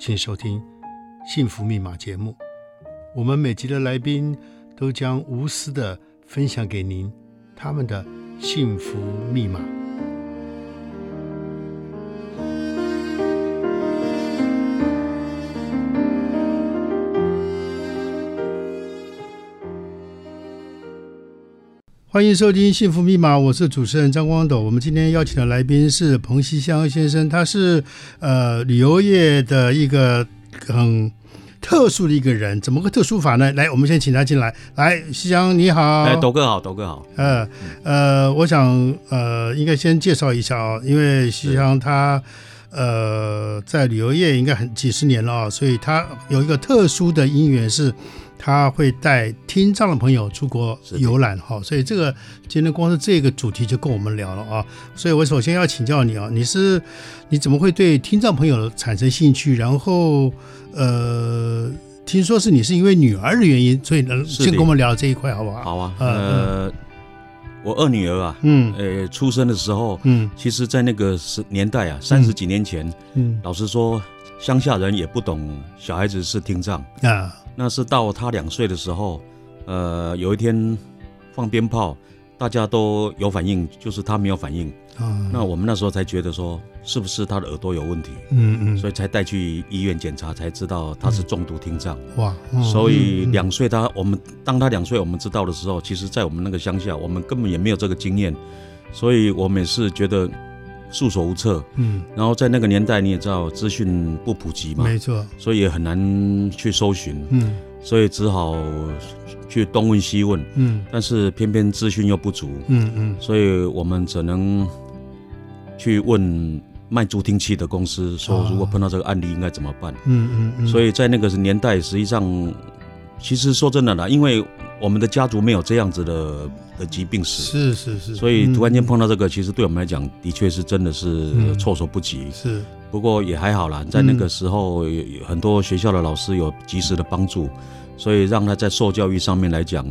[0.00, 0.58] 请收听
[1.26, 2.34] 《幸福密码》节目，
[3.14, 4.34] 我们每集的来宾
[4.74, 7.12] 都将无私的分享给您
[7.54, 8.02] 他们的
[8.40, 8.96] 幸福
[9.30, 9.60] 密码。
[22.12, 24.60] 欢迎收听《幸福密码》，我是主持人张光斗。
[24.60, 27.84] 我们今天邀请的来宾是彭西香先生，他是
[28.18, 30.26] 呃旅游业的一个
[30.66, 31.08] 很
[31.60, 32.60] 特殊的一个人。
[32.60, 33.52] 怎么个特殊法呢？
[33.52, 34.52] 来，我们先请他进来。
[34.74, 37.06] 来，西香你好，哎，斗哥好，斗哥好。
[37.14, 37.48] 呃
[37.84, 42.20] 呃，我想呃应该先介绍一下啊，因为西香他
[42.72, 47.94] 呃在旅游业应该很几十年了啊，所以他有一个特殊的因缘是。
[48.42, 52.14] 他会带听障的朋友出国游览，哈，所以这个
[52.48, 54.64] 今天光是这个主题就跟我们聊了啊。
[54.94, 56.80] 所以我首先要请教你啊，你是
[57.28, 59.56] 你怎么会对听障朋友产生兴趣？
[59.56, 60.32] 然后
[60.72, 61.70] 呃，
[62.06, 65.62] 听说是你是因为女儿的原因，所以能先跟我们聊这一块好不好？
[65.62, 66.72] 好啊，呃，
[67.62, 74.02] 我二女儿啊，嗯，呃，出生的时候，嗯，其实在那个时年代啊，三十几年前，嗯，老实说，
[74.40, 77.36] 乡下人也不懂小孩子是听障啊。
[77.54, 79.20] 那是到他两岁的时候，
[79.66, 80.76] 呃，有一天
[81.34, 81.94] 放鞭炮，
[82.38, 84.72] 大家都有反应，就是他没有反应。
[84.96, 88.12] 啊，那我们那时候才觉得说，是不是他的耳朵有问题？
[88.30, 91.98] 嗯嗯，所以才带去医院检查，才知道他是重度听障。
[92.16, 98.34] 哇，所以两岁他，我们当他两岁，我们知道的时候，其实在我们那个乡下，我们根本也没有这个经验，
[98.90, 100.26] 所以我们也是觉得。
[100.90, 108.56] 束手无策，嗯，然后在那个年代你也知道资讯不普及嘛，没错，所以也很难去搜寻，嗯，所以只好
[109.48, 114.68] 去东问西问，嗯，但是偏偏资讯又不足，嗯嗯，所以我们只能
[115.78, 122.22] 去问卖助听器的公司，说如果碰到这个案例应该怎么办，嗯嗯嗯，所以在那个年代，实际上
[123.18, 124.44] 其实说真的啦，因为。
[124.80, 132.26] 我们的家族没有这样子的的疾病史，是是是，所以突然间碰到这个，其实对我们来讲，的确是真的是措手不及。
[132.32, 137.48] 是，不过也还好啦，在那个时候，有很多学校的老师有及时的帮助，
[137.98, 139.84] 所以让他在受教育上面来讲，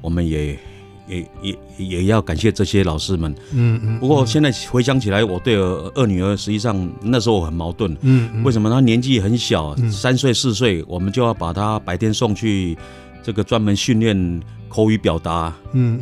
[0.00, 0.58] 我们也
[1.06, 3.32] 也也也要感谢这些老师们。
[3.52, 4.00] 嗯嗯。
[4.00, 7.96] 不过现在回想起来，我对二女儿实际上那时候我很矛盾。
[8.00, 8.42] 嗯。
[8.42, 12.76] 为什么她年纪很小，三岁四岁，我们就要把她白天送去。
[13.22, 15.52] 这个专门训练口语表达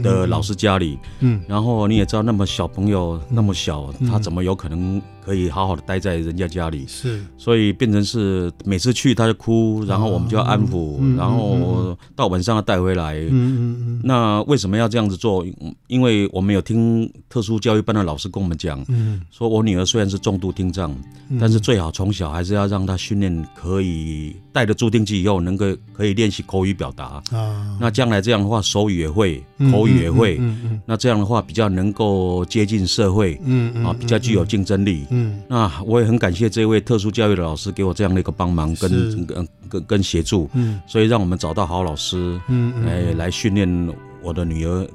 [0.02, 6.84] 的老师家里，嗯，然后你也知道，那么小朋友那么小，他怎么有可能可以好好的待在人家家里？
[6.88, 13.14] 是，所以变成是每次去他就哭，然后我们就要安抚，然后到晚上要带回来。
[13.14, 14.00] 嗯嗯嗯。
[14.02, 15.46] 那为什么要这样子做？
[15.86, 20.92] 因为我们有听特殊教育班的老师跟我们讲，嗯，说我女儿虽然是重度听障，
[21.38, 27.76] 但是最好从小还是要让她训练可以带着助听器以后，能够可以练习口语表达啊。
[27.80, 28.60] 那将来这样的话。
[28.70, 29.42] 手语也会，
[29.72, 43.68] 口语也会，嗯嗯，那这样的话比较能够接近社会，嗯嗯，啊，比较具有竞争力，嗯，那我也很感谢这位特殊教育的老师给我这样的一个帮忙跟跟跟跟协助，嗯，所以让我们找到好老师，嗯嗯，来来训练
[44.22, 44.86] 我的女儿。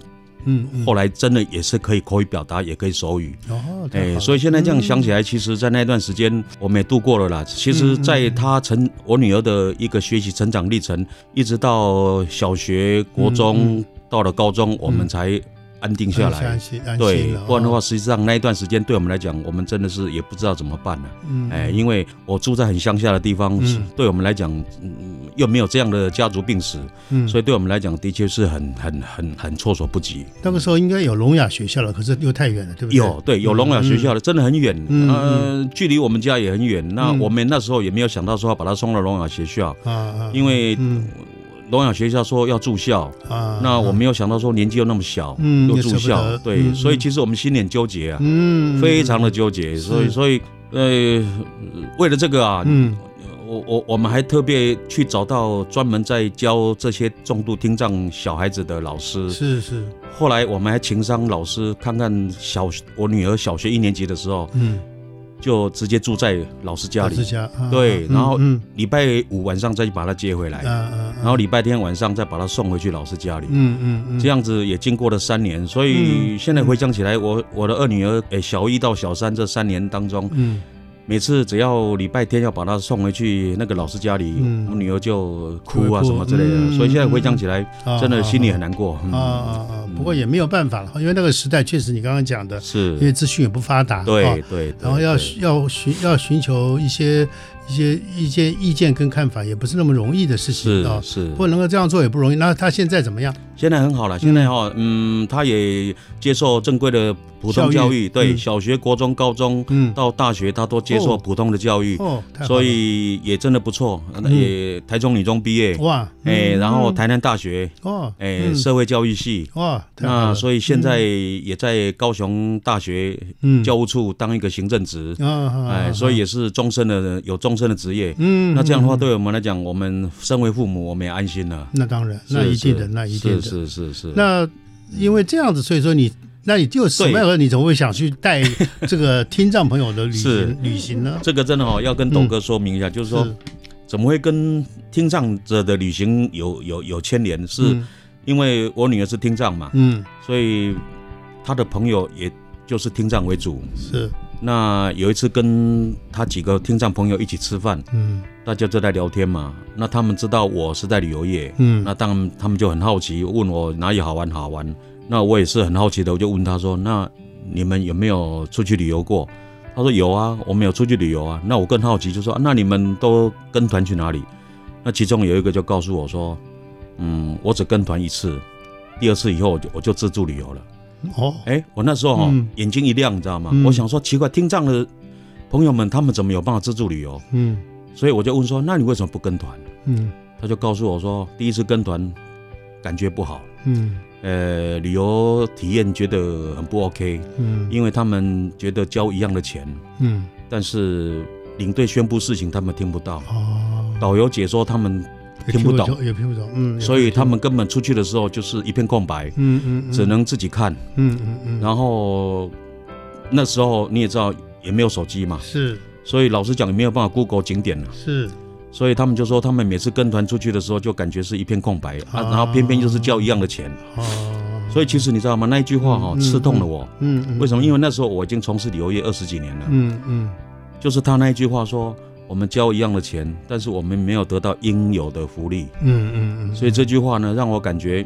[0.48, 3.36] 嗯，后来真的也是可以口语表达，也可以手语。
[3.50, 7.44] 哦，哎，所以现在这样想起来，其实，在那段时间我们也度过了啦。
[7.44, 11.04] 其实，在她成我女儿的一个学习成长历程，
[11.34, 15.42] 一直到小学、国中，到了高中，我们才。
[15.80, 16.60] 安定下来，
[16.98, 21.04] 对，不然的话，实际上那一段时间对我们来讲，我们真的是也不知道怎么办了。
[21.30, 23.60] 嗯，哎，因为我住在很乡下的地方，
[23.96, 24.52] 对我们来讲，
[25.36, 26.80] 又没有这样的家族病史，
[27.10, 30.26] 嗯，所以对我们来讲，的确是很很很很措手不及。
[30.42, 32.98] 那个时候应该有聋哑学校了，可是又太远了，对不对？
[32.98, 36.88] 有，对，有聋哑学校的，真的很远，嗯，距离我们家也很远。
[36.96, 40.78] 那我们那时候也没有想到说要把他送到聋哑学校啊，因为。
[41.72, 50.42] 聋哑学校说要住校啊，那我没有想到说年纪又那么小，嗯，又住校，对，所以其实我们心里很纠结啊，嗯，非常的纠结，所以所以
[50.72, 51.24] 呃，
[51.98, 52.96] 为了这个啊，嗯，
[53.48, 59.84] 我我我们还特别去找到专门在教这些重度听障小孩子的老师，是是，
[60.18, 64.80] 后来我们还情商老师看看小我女儿小学一年级的时候，嗯。
[65.40, 67.16] 就直接住在老师家里。
[67.16, 68.40] 老师家，啊、对，然后
[68.76, 73.48] 礼拜五晚上再去把他接回来，然后礼拜天晚上再把他送回去老师家里。
[73.50, 80.62] 嗯嗯嗯，这样子也经过了三年，所以现在回想起来，我我的二女儿，诶，小一到小三这三年当中，嗯。
[81.08, 88.96] 每次只要礼拜天要把他送回去那个老师家里，嗯、我女儿就哭啊什么之类的，嗯、所以现在回想起来，嗯、真的心里很难过。
[89.12, 89.86] 啊啊啊！
[89.96, 97.28] 不过也没有办法了，因为那个时代确实你刚刚讲的，是因为资讯也不发达，对对，对，然后要要寻要寻求一些。
[97.68, 102.36] 一些意见、意见跟看法也不是那么容易的事情啊，是，不过能够这样做也不容易。
[102.36, 103.34] 那他现在怎么样？
[103.56, 123.18] 现在很好了，现在哈，嗯，他也接受正规的普通教育，对，小学、国中、高中，嗯，到大学他都接受普通的教育，哦，所以也真的不错，也台中女中毕业，哇，哎，然后台南大学，哦，哎，社会教育系，哇，那所以现在也在高雄大学
[123.64, 125.16] 教务处当一个行政职，
[125.70, 127.55] 哎，所以也是终身的有终。
[127.56, 131.68] 生的职业，嗯，那这样的话，对我们来讲，我们身为父母，我们也安心了。
[131.74, 134.14] 那当然，那一定的，那一定的，是是是。
[134.16, 134.48] 那
[134.98, 136.12] 因为这样子，所以说你，
[136.44, 137.40] 那你就什么样？
[137.40, 138.44] 你怎么会想去带
[138.88, 141.20] 这个听障朋友的旅行旅行呢？
[141.24, 143.28] 这个真的哦，要跟董哥说明一下，就是说，
[143.88, 147.48] 怎么会跟听障者的旅行有有有牵连？
[147.48, 147.76] 是
[148.26, 150.76] 因为我女儿是听障嘛，嗯，所以
[151.44, 152.32] 她的朋友也
[152.66, 154.10] 就是听障为主，是。
[154.42, 159.56] 那有一次跟他几个听障朋友一起吃饭，嗯，大家就在聊天嘛。
[159.76, 164.76] 那他们知道我是在旅游业，嗯，那当然他们就很好奇，问我哪里好玩好玩。
[165.08, 167.10] 那我也是很好奇的，我就问他说：“那
[167.52, 169.28] 你们有没有出去旅游过？”
[169.76, 174.24] 他说：“有啊，我们有出去旅游啊。”那我更好奇，就说：“那你们都跟团去哪里？”
[174.84, 176.38] 那其中有一个就告诉我说
[176.98, 178.40] ：“嗯，我只跟团一次，
[179.00, 180.62] 第二次以后我就我就自助旅游了。”
[181.16, 183.52] 哦，哎，我那时候哈眼睛一亮，你知道吗？
[183.66, 184.86] 我想说奇怪，听障的
[185.50, 187.22] 朋友们他们怎么有办法自助旅游？
[187.32, 187.58] 嗯，
[187.94, 189.52] 所以我就问说，那你为什么不跟团？
[189.86, 192.12] 嗯，他就告诉我说，第一次跟团
[192.82, 199.68] 感觉不好，嗯，呃，旅游体验觉得很不 OK，嗯，因为他们觉得交一样的钱，
[200.00, 201.26] 嗯，但是
[201.58, 205.06] 领队宣布事情他们听不到，哦，导游解说他们。
[205.52, 212.50] 听不懂，也听不懂，嗯，所以他们根本出去的时候就是一片空白，嗯嗯，只能自己看，嗯嗯嗯，然后
[213.30, 214.34] 那时候你也知道
[214.64, 218.30] 也没有手机嘛，是，所以老实讲也没有办法 Google 景点了，是，
[218.72, 224.04] 所以他们就说他们每次跟团出去的时候就感觉是一片空白啊，然后偏偏就是交一样的钱，哦，
[224.72, 225.46] 所以其实你知道吗？
[225.48, 227.64] 那一句话哈刺痛了我，嗯嗯，为什么？
[227.64, 230.30] 因为那时候我已经从事旅游业二十几年了，嗯嗯，
[230.80, 231.96] 就是他那一句话说。
[232.28, 235.68] 我们交一样的钱，但是我们没有得到应有的福利。
[235.82, 236.56] 嗯嗯嗯。
[236.56, 238.06] 所以这句话呢，让我感觉，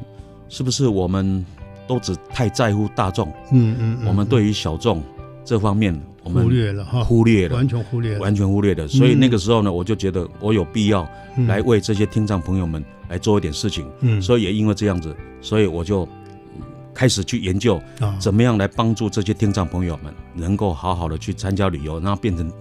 [0.49, 1.45] 是不是我们
[1.87, 3.31] 都只太在乎大众？
[3.51, 3.97] 嗯嗯。
[4.05, 5.01] 我们对于小众
[5.45, 8.87] 这方面，我们忽略了哈，忽略了，完全忽略了，完全忽略了。
[8.87, 11.09] 所以那个时候呢，我就觉得我有必要
[11.47, 13.87] 来为这些听障朋友们来做一点事情。
[14.01, 14.21] 嗯。
[14.21, 16.05] 所以也因为这样子，所以我就
[16.93, 17.81] 开始去研究，
[18.19, 22.51] 怎么样来帮助这些听障朋友们能够好好的去参加旅游，然后变成。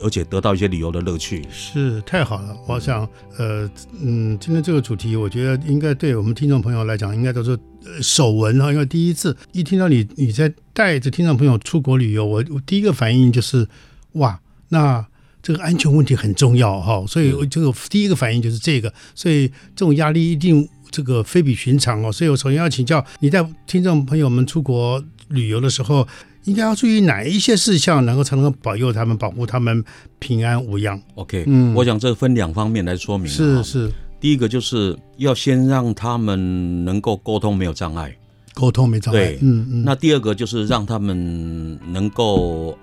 [0.00, 2.56] 而且得到一些旅游的乐趣，是太好了。
[2.66, 3.08] 我想，
[3.38, 3.68] 呃，
[4.02, 7.58] 嗯，今天这个主题，我觉得应该对我们听众朋友来讲，应该都是
[8.02, 8.70] 首闻哈。
[8.70, 13.66] 因为第一次一听到你你在带着听众朋友出国旅游，我我第一个反应就是，
[14.12, 14.38] 哇，
[14.68, 15.04] 那
[15.42, 17.04] 这个安全问题很重要哈。
[17.08, 22.12] 所以这个第一个反应就是这个，所以这种压力一定这个非比寻常哦。
[22.12, 26.06] 所以我首先要请教你，带听众朋友们出国旅游的时候。
[26.46, 29.84] 应该要注意哪一些事项，能够才能够保佑他们、保护他们
[30.18, 33.26] 平安无恙？OK，嗯，我想这分两方面来说明。
[33.30, 38.16] 是是，第一个就是要先让他们能够沟通没有障碍，
[38.54, 39.20] 沟通没障碍。
[39.20, 39.84] 对，嗯嗯。
[39.84, 42.76] 那第二个就是让他们能够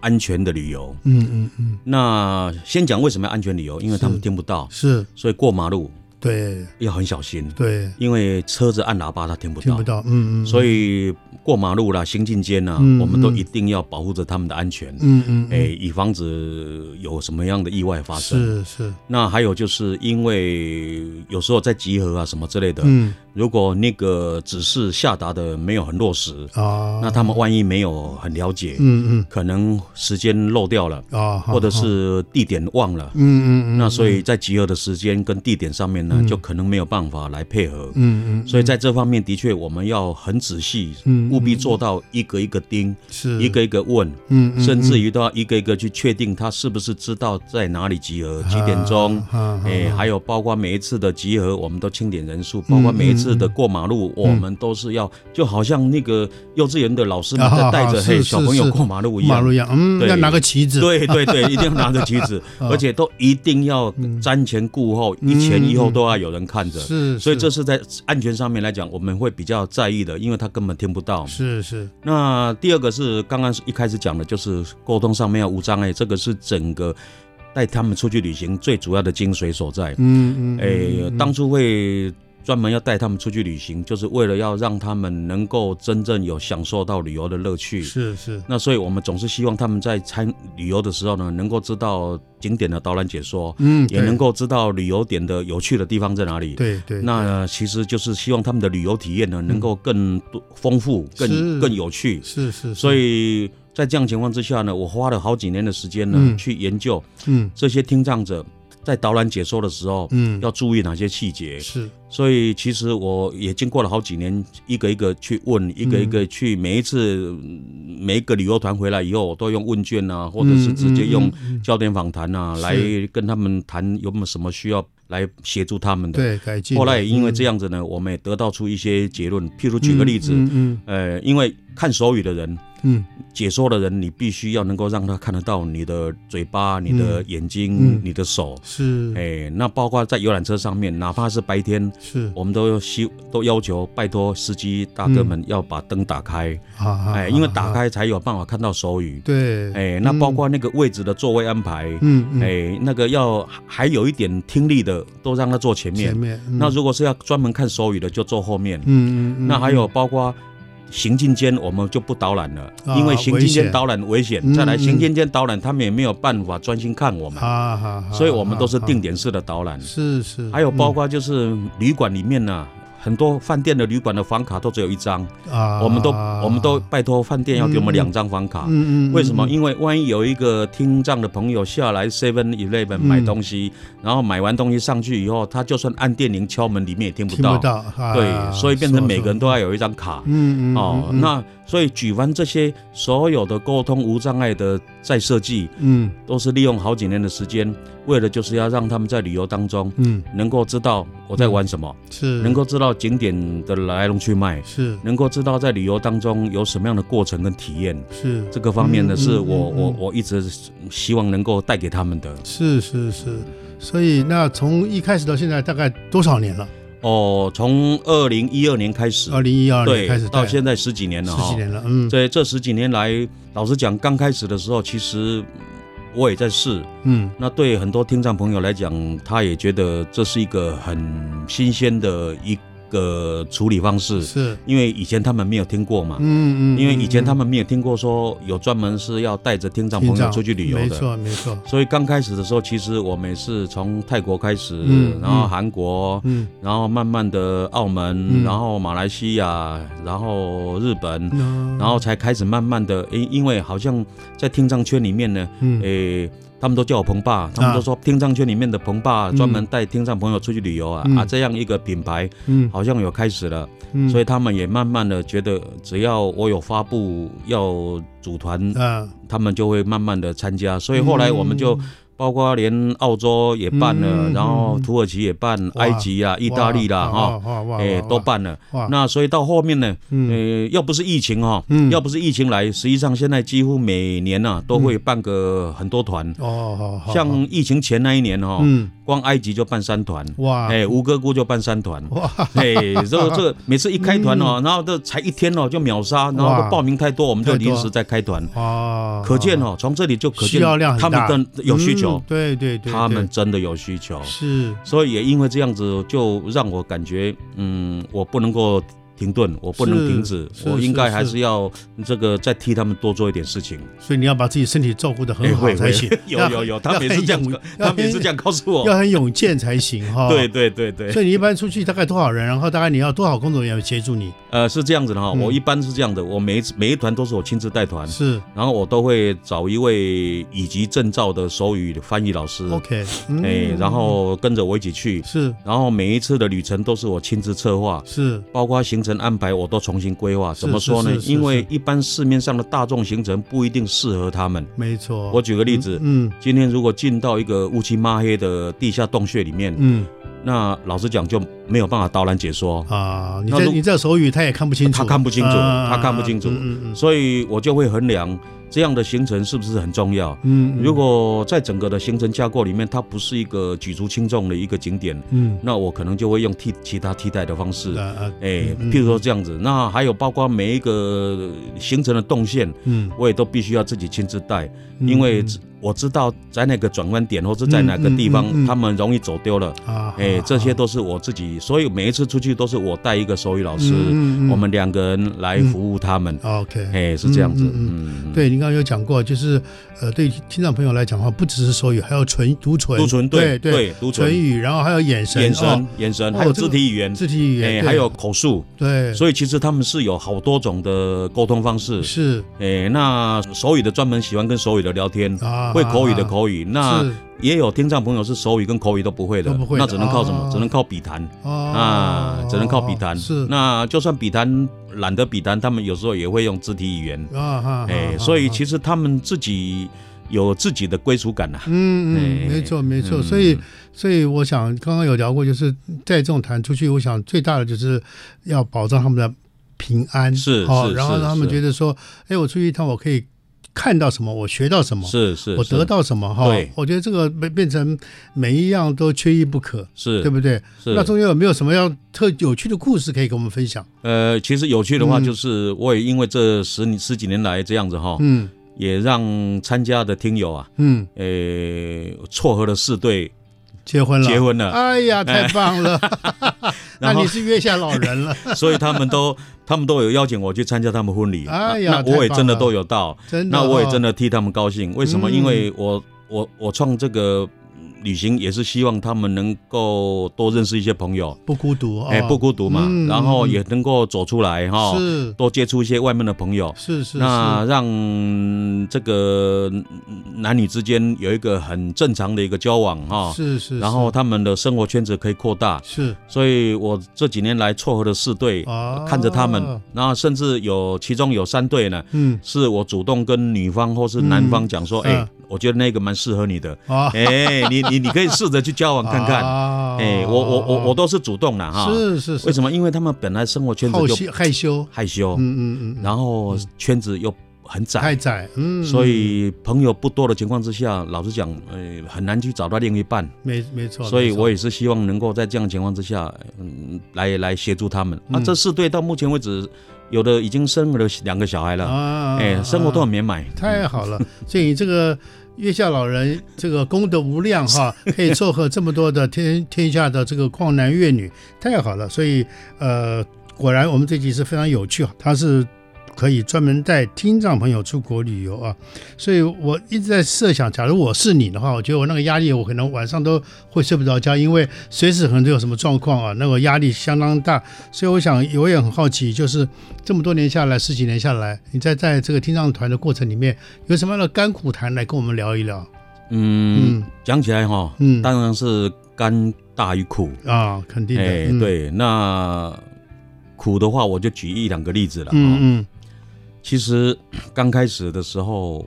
[0.00, 0.94] 安全的旅游。
[1.04, 1.78] 嗯嗯嗯。
[1.84, 3.80] 那先讲为什么要安全旅游？
[3.80, 5.90] 因为他们听不到，是，所以过马路。
[6.24, 7.46] 对，要很小心。
[7.54, 10.02] 对，因为车子按喇叭，他听不到，听不到。
[10.06, 10.46] 嗯嗯。
[10.46, 11.12] 所以
[11.42, 14.88] 过马路啦，行进间呐，我们都一定要保护着他们的安全。
[15.00, 15.46] 嗯嗯。
[15.50, 18.64] 哎，以防止有什么样的意外发生。
[18.64, 18.94] 是是。
[19.06, 36.13] 那还有就是因为有时候在集合啊什么之类的，嗯，如果那个指示下达的没有很落实啊，那他们万一没有很了解，嗯嗯，可能时间漏掉了啊，或者是地点忘了，嗯嗯嗯，那所以在集合的时间跟地点上面呢。
[36.22, 37.90] 呢，就可能没有办法来配合。
[37.94, 38.48] 嗯嗯。
[38.48, 40.94] 所以在这方面，的确我们要很仔细，
[41.30, 43.42] 务必做到一个一个盯，是。
[43.42, 49.22] 一个一个问，嗯，甚至于都要一个一个去确定他是不是知道在哪里集合，几点钟，
[49.64, 63.92] 哎，还有包括每一次的集合，我们都清点人数，包括每一次的过马路，我们都是要，就好像那个幼稚园的老师们在带着嘿小朋友过马路一样，马路一样，嗯，要拿个旗子，对对对，一定要拿着旗子， 而且都一定要
[64.22, 71.88] 瞻前顾后，一前一后都要有人看着，是，所以这是在安全上面来讲，我们会比较在意的，因为他根本听不到，是是。
[72.02, 76.94] 那第二个是刚刚一开始讲的，就是沟通上面要无障碍，这个是整个
[77.52, 82.12] 带他们出去旅行最主要的精髓所在，嗯嗯，哎，当初会。
[82.44, 87.82] 专门要带他们出去旅行，就是为了要让他们能够真正有享受到旅游的乐趣。
[87.82, 88.40] 是是。
[88.46, 96.54] 那所以我们总是希望他们在参旅游的时候呢，能够知道景点的导览解说，嗯，也能够知道旅游点的有趣的地方在哪里。
[96.54, 97.00] 对对。
[97.00, 102.20] 那其实就是希望他们的旅游体验呢，能够更多丰富、更更有趣。
[102.22, 102.74] 是是。
[102.74, 108.44] 所以在这样情况之下呢，我花了好几年的时间呢，去研究，嗯，这些听障者。
[108.84, 111.58] 在导览解说的时候，嗯，要注意哪些细节？
[111.58, 117.36] 是，所以其实我也经过了好几年，一个一个去问，一个一个去，每一次
[117.98, 122.76] 每一个旅游团回来以后，我都用问卷啊，或者是直接用焦点访谈啊，来
[123.10, 126.18] 跟他们谈有没有什么需要来协助他们的。
[126.18, 126.76] 对，改进。
[126.76, 129.48] 后来也因为这样子呢，我们也得到出一些结论。
[129.58, 132.56] 譬如举个例子，嗯，呃，因为看手语的人。
[132.84, 138.54] 嗯，解说的人，你必须要能够让他看得到你的嘴巴、你的眼睛、你的手。
[138.62, 146.58] 是，哎，那包括在游览车上面，哪怕是白天，是，我们都希都要求拜托司机大哥们要把灯打开。
[147.14, 149.20] 哎，因为打开才有办法看到手语。
[149.24, 156.12] 对，哎，那包括那个位置的座位安排，嗯，哎，那个要还有一点听力的，都让他坐前面。
[156.12, 156.38] 前面。
[156.58, 158.78] 那如果是要专门看手语的，就坐后面。
[158.84, 159.46] 嗯嗯。
[159.48, 160.34] 那还有包括。
[160.94, 164.40] 行进间我们就不导览了，因为行进间导览危险。
[164.54, 167.42] 再来，行进间导览他们也没有办法专心看我们，
[168.12, 169.80] 所以我们都是定点式的导览。
[169.80, 170.48] 是是。
[170.52, 172.64] 还有包括就是旅馆里面呢。
[173.04, 176.10] 很多饭店的旅馆的房卡都只有一张，啊，我们都
[176.42, 179.46] 我们都拜托饭店要给我们两张房卡，嗯嗯，为什么？
[179.46, 183.70] 因为万一有一个听障的朋友下来 Seven Eleven 买东西，
[184.02, 187.58] 然后买完东西上去以后，他就算按电铃敲门，里面也听不到，
[188.14, 191.44] 对，所以变成每个人都要有一张卡，嗯嗯，哦，那。
[191.66, 197.74] 所以举凡这些所有的沟通无障碍的再设计，嗯，都是利用好几年的时间，
[198.06, 202.42] 为了就是要让他们在旅游当中，嗯，能够知道我在玩什么，是。
[202.42, 204.96] 能够知道景点的来龙去脉，是。
[205.02, 208.44] 能够知道在旅游当中有什么样的过程跟体验，是。
[208.50, 210.44] 这个方面呢，是我我我一直
[210.90, 212.34] 希望能够带给他们的。
[212.44, 213.38] 是是是，
[213.78, 216.68] 所以那从一开始到现在大概多少年了？
[217.04, 221.82] 哦，从二零一二年开始，二零一二年开始到现在十几年了，十几年了。
[221.84, 223.12] 嗯，这这十几年来，
[223.52, 225.44] 老实讲，刚开始的时候，其实
[226.14, 226.82] 我也在试。
[227.02, 228.90] 嗯，那对很多听障朋友来讲，
[229.22, 230.98] 他也觉得这是一个很
[231.46, 232.58] 新鲜的一。
[232.94, 234.22] 个处理方式。
[234.22, 241.58] 是，因为以前他们没有听过嘛，嗯嗯，因为以前他们没有听过说有专门是要带着听障朋友出去旅游的，没错没错。
[241.66, 244.80] 所以刚开始的时候，其实我们是从泰国开始，
[245.20, 251.28] 然后韩国，嗯，然后慢慢的澳门，然后马来西亚，然后日本，
[251.78, 254.04] 然后才开始慢慢的，因因为好像
[254.36, 255.48] 在听障圈里面呢，
[255.82, 256.30] 诶。
[256.64, 271.78] 他们都叫我鹏爸，他们都说听障圈里面的鹏爸专门带听障朋友出去旅游啊、嗯、啊，这样一个品牌，嗯，好像有开始了，嗯，所以他们也慢慢的觉得，只要我有发布要组团，啊，他们就会慢慢的参加，所以后来我们就。
[272.16, 277.40] 包括连澳洲也办了，然后土耳其也办，埃及啊、意大利啦，哈，
[277.78, 278.56] 哎，都办了。
[278.90, 286.34] 那所以到后面呢，呃，要不是疫情哈，要不是疫情来，实际上现在几乎每年呐都会办个很多团。
[286.38, 288.62] 哦，像疫情前那一年哈，
[289.04, 290.24] 光埃及就办三团。
[290.38, 292.02] 哇，哎，吴哥窟就办三团。
[292.10, 298.46] 哇， 哎，这个这个每次一开团哦，然后这才一天哦就秒杀，然后报名太多，我们就临时再开团。
[298.54, 300.60] 哦，可见哦，从这里就可见
[300.98, 302.13] 他们的有需求。
[302.26, 308.82] 对对对，他们真的有需求，是，所以也因为这样子，就让我感觉，嗯，我不能够
[309.16, 311.70] 停顿，我不能停止，我应该还是要
[312.04, 313.78] 这个再替他们多做一点事情。
[313.98, 316.10] 所以你要把自己身体照顾得很好才行。
[316.26, 320.28] 有有有，他每次这样，他每次这样告诉我，要很勇健才行哈。
[320.32, 321.12] 对对对对。
[321.12, 322.44] 所以你一般出去大概多少人？
[322.44, 324.32] 然后大概你要多少工作人员协助你？
[324.50, 333.04] 呃，是这样子的哈，我一般是这样的，我每一次每一团都是我亲自带团，是，然后我都会找一位以及证照的手语翻译老师，OK，
[333.42, 340.54] 哎，然后跟着我一起去，是，然后每一次的旅程都是我亲自策划，是，包括行程安排我都重新规划。
[340.54, 341.14] 怎么说呢？
[341.26, 345.30] 因为一般市面上的大众行程不一定适合他们，没错。
[345.32, 350.06] 我举个例子，嗯，今天如果进到一个乌漆抹黑的地下洞穴里面，嗯。
[350.46, 352.84] 那老实讲就没有办法导览解说。
[352.88, 356.50] 啊，你这你这手语他也看不清楚，他看不清楚，他看不清楚，
[356.94, 358.38] 所以我就会衡量。
[358.70, 360.36] 这样的行程是不是很重要？
[360.42, 367.94] 嗯，如果在整个的行程架构里面，它不是一个举足轻重的一个景点，嗯，那我可能就会用替其他替代的方式，
[368.40, 369.56] 哎，譬如说这样子。
[369.60, 374.68] 那还有包括每一个行程的动线，嗯，我也都必须要自己亲自带，
[374.98, 375.44] 因为
[375.80, 383.94] 我知道在哪个转弯点或者在哪个地方，他们容易走丢了，啊哎，这些都是我自己，所以每一次出去都是我带一个手语老师，
[384.50, 386.36] 我们两个人来服务他们。
[386.42, 388.64] OK，哎，是这样子，嗯，对，你。
[388.64, 389.60] 刚刚有讲过，就是
[390.00, 394.34] 呃，对听障朋友来讲的话，不只是手语，还有唇读唇，读唇，对对，读唇。
[394.34, 405.36] 语，然后还有眼神，眼神，眼神，还有肢体语言，肢体语言，还有口述，对，所以其实他们是有好多种的沟通方式，是，哎，那手语的专门喜欢跟手语的聊天，
[405.74, 407.04] 会口语的口语，那
[407.42, 410.48] 也有听障朋友是手语跟口语都不会的，那只能靠什么？
[410.50, 414.68] 只能靠笔谈啊，只能靠笔谈，是，那就算笔谈。
[414.98, 419.88] 懒得笔谈，他们有时候也会用肢体语言啊，哎，所以其实他们自己
[420.28, 421.58] 有自己的归属感呐。
[421.66, 423.20] 嗯嗯，没错没错。
[423.20, 423.58] 所以
[423.92, 425.74] 所以我想刚刚有聊过，就是
[426.06, 428.00] 在这种团出去，我想最大的就是
[428.44, 429.34] 要保障他们的
[429.76, 431.96] 平安，是好，然后让他们觉得说，
[432.28, 433.24] 哎，我出去一趟，我可以。
[433.74, 436.46] 看到什么，我学到什么，是是，我得到什么哈。
[436.76, 437.98] 我觉得这个变变成
[438.32, 440.62] 每一样都缺一不可，是对不对？
[440.82, 440.94] 是。
[440.94, 443.84] 那中间有没有什么样特有趣的故事可以跟我们分享？
[444.02, 449.20] 呃，其实有趣的话，就是我也因为这十十几年来这样子哈，嗯，也让
[449.60, 453.30] 参加的听友啊，嗯，呃，撮合了四对。
[453.84, 456.00] 结婚了，结婚了，哎呀，太棒了！
[457.00, 459.36] 那你是月下老人了， 所以他们都
[459.66, 464.94] 他们都有邀请我去参加他们婚礼，哎呀，那我也真的都有到，真的，那我也真的替他们高兴。
[464.94, 465.30] 为什么？
[465.30, 467.48] 因为我我我创这个。
[468.04, 475.32] 旅行也是希望他们能够多认识一些朋友，不孤独，哎，不孤独嘛，然后也能够走出来哈，是。
[475.32, 477.82] 多接触一些外面的朋友，是是，那让
[478.90, 479.70] 这个
[480.36, 488.62] 男女之间有一个很正常的一个交往哈，是是，然后他们的生活圈子可以扩大，是，所以我这几年来撮合了四对，
[489.08, 495.26] 看着他们，然后甚至有其中有三对呢，嗯，是我主动跟女方或是男方讲说，哎。
[495.46, 499.42] 我觉得那个蛮适合你的，哎，你你你你可以试着去交往看看，
[499.98, 502.70] 哎，我我我我都是主动的哈，是是是，为什么？
[502.70, 504.86] 因为他们本来生活圈子就害羞。
[504.90, 508.00] 害羞，嗯嗯嗯，然后圈子又很窄。
[508.00, 518.20] 太窄，嗯，所以朋友不多的情况之下，老实讲，呃，很难去找到另一半，没没错，所以我也是希望能够在这样的情况之下，嗯，来来协助他们。
[518.32, 519.68] 啊，这四对到目前为止。
[520.10, 521.86] 有的已经生了两个小孩了，
[522.38, 524.20] 哎，生活都很圆满，太好了。
[524.46, 525.18] 所以你这个
[525.56, 532.08] 月下老人，这个功德无量哈， 可以撮合这么多的天天下的这个旷男怨女，太好了。
[532.08, 532.44] 所以
[532.78, 533.24] 呃，
[533.56, 535.66] 果然我们这集是非常有趣，他是。
[536.14, 538.74] 可以专门带听障朋友出国旅游啊，
[539.18, 547.62] 所以我一直在设想，假如我是你的话，我觉得我那个压力，我可能晚上都会睡不着觉，因为随时可能都有什么状况啊，那个压力相当大。
[547.90, 549.68] 所以我想，我也很好奇，就是
[550.04, 555.86] 这么多年下来，十几年下来，你在在这个听障团的过程里面，有什么样的甘苦谈来跟我们聊一聊？
[556.30, 561.22] 嗯，讲起来哈，嗯，当然是甘大于苦啊，肯定的。
[561.22, 562.72] 哎，对，那
[563.56, 565.30] 苦的话，我就举一两个例子了。
[565.32, 565.86] 嗯嗯。
[566.64, 567.16] 其实
[567.52, 568.84] 刚开始的时候，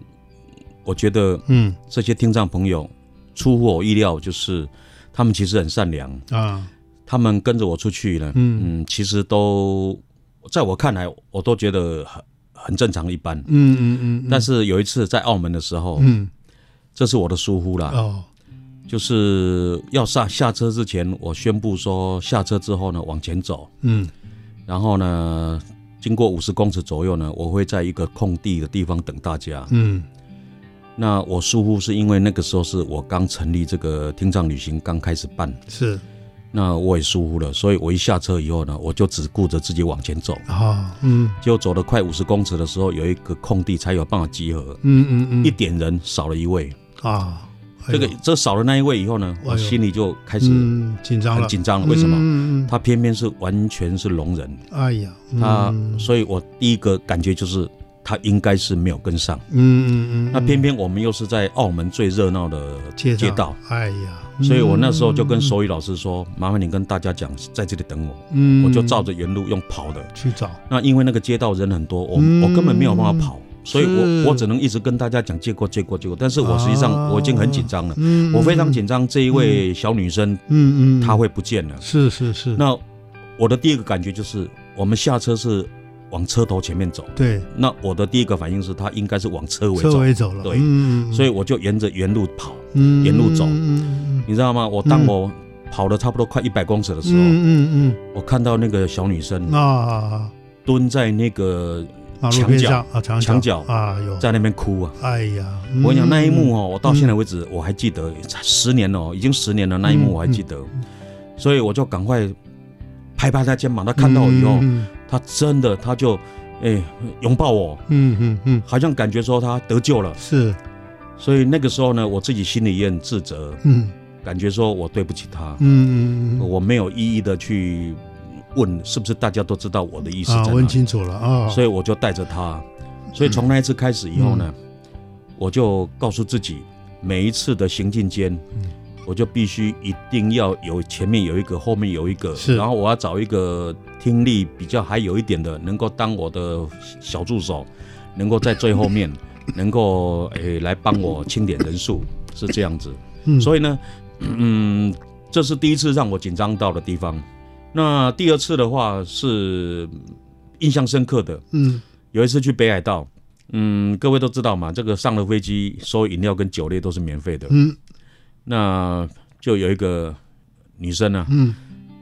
[0.84, 2.90] 我觉得，嗯，这些听障朋友
[3.36, 4.68] 出乎我意料，就是
[5.14, 6.68] 他们其实很善良啊。
[7.06, 9.98] 他们跟着我出去呢，嗯，其实都
[10.52, 13.38] 在我看来，我都觉得很很正常一般。
[13.46, 14.28] 嗯嗯嗯。
[14.30, 16.28] 但是有一次在澳门的时候，嗯，
[16.96, 17.92] 这是我的疏忽了。
[17.92, 18.24] 哦，
[18.88, 23.70] 就是要下下车之前，我宣布说下车之后呢，往前走。
[23.82, 24.10] 嗯，
[24.66, 25.62] 然后呢。
[26.00, 29.66] 经过五十公尺左右呢，我会在一个空地的地方等大家。
[29.72, 30.04] 嗯，
[30.96, 36.00] 那我疏忽是因为那个时候是我刚成立这个听障旅行刚开始办，是，
[36.52, 40.38] 那我也疏忽了，所以我一下车以后呢，我就只顾着自己往前走。
[40.48, 44.78] 啊，嗯，就走了快五十公尺的时候，有一个空地才有办法集合。
[44.84, 46.72] 嗯嗯嗯，一点人少了一位。
[47.02, 47.47] 啊，
[47.92, 50.48] 这个这少了那一位以后呢，我心里就开始
[51.02, 51.88] 紧张了，紧张了。
[51.88, 52.68] 为什么？
[52.70, 54.58] 他偏偏是完全是聋人。
[54.72, 57.68] 哎呀，他，所以我第一个感觉就是
[58.04, 59.40] 他应该是没有跟上。
[59.52, 60.32] 嗯嗯嗯。
[60.32, 63.56] 那偏偏我们又是在澳门最热闹的街道。
[63.70, 70.52] 哎呀，所以我那时候就跟手语老师说：“麻烦你跟大家讲，在这里等我。”嗯，我就照着原路用跑的去找。
[70.70, 73.40] 那因为那个街道人很多，我我根本没有办法跑。
[73.68, 77.96] 所以我我只能一直跟大家讲借过借过借过，但是我实际上我已经很紧张了，
[78.34, 82.56] 我非常紧张这一位小女生，嗯嗯，她会不见了，是是是。
[82.56, 82.74] 那
[83.38, 85.68] 我的第一个感觉就是，我们下车是
[86.12, 87.42] 往车头前面走，对。
[87.58, 90.58] 那我的第一个反应是，她应该是往车尾走，车尾走了，对。
[91.12, 93.46] 所以我就沿着原路跑，沿路走，
[94.26, 94.66] 你知道吗？
[94.66, 95.30] 我当我
[95.70, 100.32] 跑了差不多快一百公尺的时候，嗯嗯，我看到那个小女生啊，
[100.64, 101.86] 蹲在那个。
[102.32, 104.18] 墙角啊，墙角啊，有。
[104.18, 104.92] 在那边哭啊！
[105.02, 105.46] 哎呀，
[105.84, 110.58] 我跟你讲那一幕哦，我到现在为止我还记得，十年了，已经十年了，那一幕我还记得，
[111.36, 112.28] 所以我就赶快
[113.16, 113.86] 拍拍他肩膀。
[113.86, 114.60] 他看到我以后，
[115.08, 116.20] 他真的他就
[116.64, 116.82] 哎
[117.22, 120.14] 拥抱我，嗯嗯嗯，好像感觉说他得救了。
[120.18, 120.54] 是，
[121.18, 123.90] 所以那个时候呢，我自己心里也很自责，嗯，
[124.24, 127.94] 感觉说我对不起他，嗯嗯，我没有一一的去。
[128.58, 130.34] 问是不是大家都知道我的意思？
[130.34, 131.48] 啊，问清楚了啊！
[131.48, 132.62] 所以我就带着他，
[133.14, 134.54] 所以从那一次开始以后呢，
[135.38, 136.58] 我就告诉自己，
[137.00, 138.38] 每一次的行进间，
[139.06, 146.68] 我就必须一定要有前面有一个，后面有一个，然后我要找一个听力比较还有一点的，能够当我的
[147.00, 147.66] 小助手，
[148.16, 149.12] 能够在最后面，
[149.56, 152.02] 能够诶来帮我清点人数，
[152.36, 152.94] 是这样子。
[153.40, 153.80] 所以呢，
[154.20, 154.94] 嗯，
[155.30, 157.22] 这是第一次让我紧张到的地方。
[157.74, 159.88] 那第二次的话是
[160.60, 161.80] 印象深刻的，嗯，
[162.12, 163.08] 有一次去北海道，
[163.52, 167.76] 嗯，各位都知道嘛，这个上了飞机，所有饮料跟酒类都是免费的，嗯，
[168.44, 169.08] 那
[169.40, 170.16] 就有一个
[170.78, 171.54] 女生呢，嗯，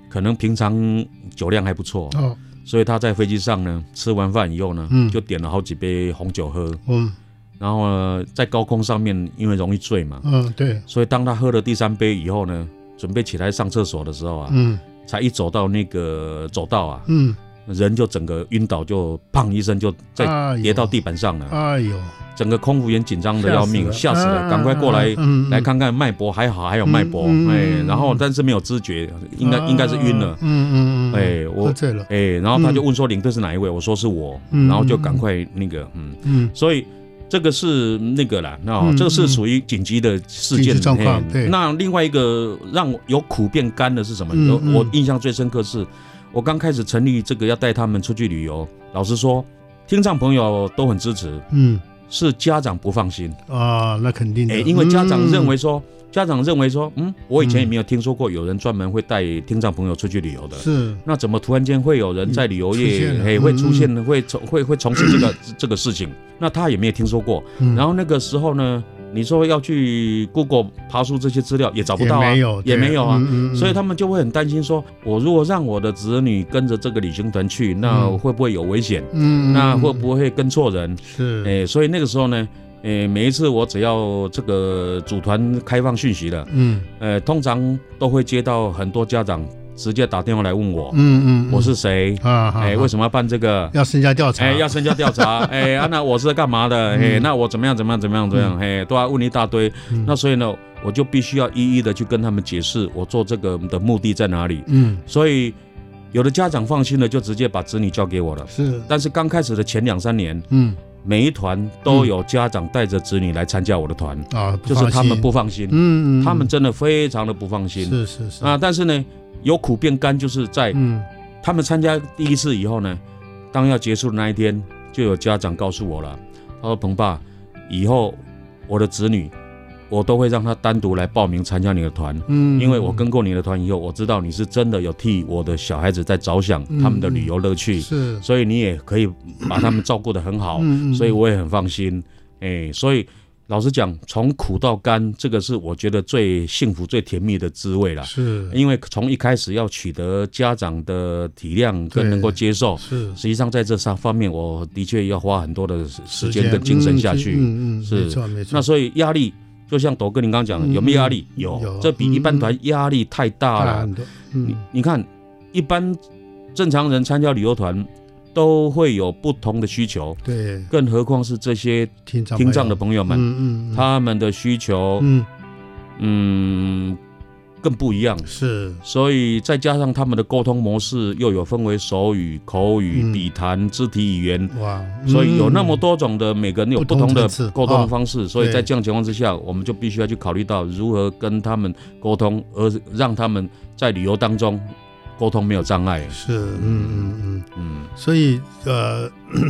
[0.07, 7.11] 可能平常酒量还不错，哦，所以她在飞机上呢，吃完饭以后呢，嗯，就点了好几杯红酒喝，嗯，
[7.59, 12.65] 然后呢，在高空上面，因为容易醉嘛，嗯，对，所以当她喝了第三杯以后呢，
[12.97, 14.79] 准备起来上厕所的时候啊，嗯。
[15.05, 17.35] 才一走到那个走道啊，嗯，
[17.67, 20.25] 人就整个晕倒，就砰一声就再
[20.61, 21.45] 跌到地板上了。
[21.51, 21.95] 哎呦，
[22.35, 25.15] 整个空服员紧张的要命，吓死了，赶快过来
[25.49, 30.37] 来看看脉搏还好，还有脉搏，哎，然后但是没有知觉，应该应该是晕了。
[30.41, 31.73] 嗯嗯嗯，哎，我
[32.09, 33.69] 哎，然后他就问说领队是哪一位？
[33.69, 36.11] 我说是我，然后就赶快那个，嗯。
[36.23, 36.85] 嗯，所以。
[37.27, 41.23] 这个是那个啦，那这个是属于紧急的事件状况。
[41.29, 44.35] 对，那另外一个让我由苦变甘的是什么？
[44.35, 45.85] 有我印象最深刻是，
[46.31, 49.43] 我刚开始成立这个要带他们出去旅游，老实说，
[49.87, 55.81] 听障朋友都很支持，嗯，是家长不放心啊，那肯定的，因为家长认为说。
[56.15, 60.55] 家长认为说，嗯，我以前也没有听说过有人专门会带听障朋友出去旅游的。
[60.55, 66.09] 是，那怎么突然间会有人在旅游业，嘿，会出现，会从会会从事这个这个事情？
[66.39, 67.43] 那他也没有听说过。
[67.75, 68.81] 然后那个时候呢，
[69.13, 73.21] 你说要去 Google 爬出这些资料，也找不到啊，也没有啊。
[73.53, 79.03] 所以他们就会很担心，说我如果让我的子女跟着这个旅行团去，那会不会有危险？
[79.11, 80.97] 嗯，那会不会跟错人？
[81.03, 82.47] 是，哎，所以那个时候呢。
[82.85, 89.43] 诶，每一次我只要这个组团开放讯息了，嗯，呃，通常都会接到很多家长
[89.75, 92.53] 直接打电话来问我，嗯嗯，我是谁啊？
[92.55, 93.67] 哎，为什么要办这个？
[93.73, 94.45] 要身家调查？
[94.45, 95.39] 哎，要身家调查？
[95.45, 96.91] 哎，啊，那我是干嘛的？
[96.91, 97.75] 哎，那我怎么样？
[97.75, 97.99] 怎么样？
[97.99, 98.29] 怎么样？
[98.29, 98.59] 怎么样？
[98.59, 99.71] 哎，都要问一大堆。
[100.05, 104.63] 那所以呢，我就必须要一一的去跟他们解释我做这个的目的在哪里。
[104.67, 105.51] 嗯，所以
[106.11, 108.45] 有的家长放心了，就直接把子女交给我了。
[108.47, 110.75] 是，但是刚开始的前两三年，嗯。
[111.05, 118.43] 每一团都有家长带着子女来参加我的团啊，就是他们不放心，嗯，他们真的非常的不放心，是是是。
[118.43, 119.05] 啊，但是呢，
[119.43, 120.73] 有苦变甘，就是在
[121.43, 122.97] 他们参加第一次以后呢，
[123.51, 126.17] 当要结束的那一天，就有家长告诉我了，
[126.61, 127.21] 他说：“彭爸，
[127.69, 128.13] 以后
[128.67, 129.29] 我的子女。”
[129.89, 139.07] 我都会让他单独来报名参加你的团，嗯，因为我跟过你的团以后，我知道你是真的有替我的小孩子在着想，他们的旅游乐趣，是，所以你也可以
[139.47, 140.59] 把他们照顾得很好，
[140.95, 142.03] 所以我也很放心，
[142.39, 143.05] 哎，所以
[143.45, 159.31] 老实讲，从苦到甘，这个是我觉得最幸福、最甜蜜的滋味了，是，因为从一开始要取得家长的体谅跟能够接受，是，实际上在这三方面，我的确要花很多的时间跟精神下去，嗯嗯，是，没错没错，那所以压力。
[159.69, 161.25] 就像抖哥您刚刚讲的，有没有压力？
[161.35, 163.89] 有，这比一般团压力太大了。
[164.31, 165.03] 你你看，
[165.51, 165.95] 一般
[166.53, 167.85] 正常人参加旅游团
[168.33, 174.99] 都会有不同的需求，对，更何况是这些听障的朋友们，他们的需求，
[175.99, 176.97] 嗯。
[177.65, 194.61] 更不一样，是，所以再加上他们的沟通模式又有分为手语、口语、笔谈、肢体语言，哇，所以有那么多种的，每个人有不同的沟通方式，所以在这样情况之下，我们就必须要去考虑到如何跟他们沟通，而让他们在旅游当中
[195.17, 196.07] 沟通没有障碍。
[196.11, 199.09] 是，嗯嗯嗯嗯，所以呃，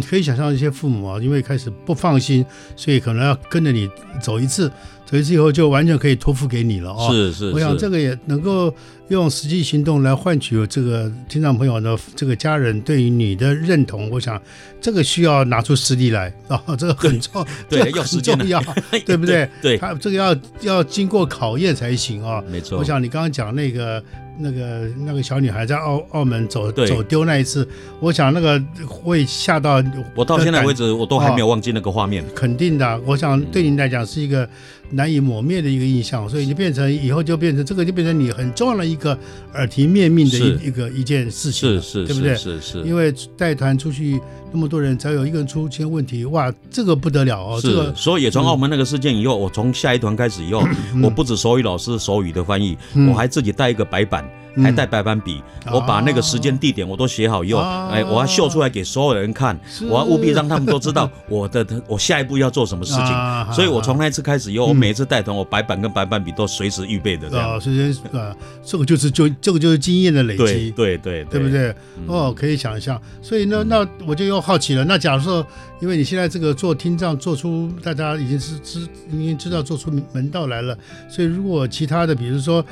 [0.10, 2.46] 可以想象一些父母啊，因为开始不放心，
[2.78, 3.90] 所以可能要跟着你
[4.22, 4.72] 走一次。
[5.06, 7.10] 所以之后就完全可以托付给你了哦。
[7.12, 8.74] 是是，我想这个也能够
[9.10, 14.10] 用实际行动来换取这个听障朋友的这个家人对于你的认同。
[14.10, 14.42] 我想
[14.82, 18.62] 这个需要拿出实力来啊， 这个很重，对，要很重要，
[19.06, 19.48] 对不对？
[19.62, 22.44] 对，他这个要要经过考验才行啊。
[22.50, 22.78] 没错。
[22.80, 24.04] 我想你刚刚讲那个
[24.38, 27.68] 那个那个小女孩在澳澳门走走丢那一次，
[28.00, 29.84] 我想那个会吓到
[30.16, 32.24] 我，到现在为止我都还没有忘记那个画面。
[32.36, 34.48] 肯定的，我想对您来讲是一个。
[34.92, 39.18] 难以磨灭的一个印象，所以就变成以后就变成这个就变成你很重要的一个
[39.56, 42.36] 耳提面命的一一个一件事情，是是，对不对？
[42.36, 42.82] 是是。
[42.84, 44.22] 因为带团出去
[44.56, 47.60] 那么多人，只要有一个人出现问题，哇，这个不得了哦。
[47.60, 47.68] 是。
[47.68, 50.66] 这个、所以也从澳门那个事件以后，我从下一团开始以后，
[51.04, 52.78] 我不止手语老师手语的翻译，
[53.10, 54.24] 我还自己带一个白板。
[54.64, 55.42] 还带白板笔，
[55.72, 59.58] 我把那个时间地点我都写好以后，哎，我要秀出来给所有人看，
[59.90, 63.54] 我要务必让他们都知道我的 我下一步要做什么事情。
[63.54, 67.28] 所以我从那一次开始以后，我每次带团，我白板跟白板笔都随时预备的。
[67.38, 71.76] 啊，时间啊，这个就是就这个就是经验的累积，对对对不对？
[72.08, 73.02] 哦，可以想象。
[73.22, 74.86] 所以呢，那我就又好奇了。
[74.86, 75.46] 那假如说，
[75.82, 80.78] 因为你现在这个做听障做出大家已经是知已经知道做出门道来了，
[81.10, 82.64] 所以如果其他的，比如说。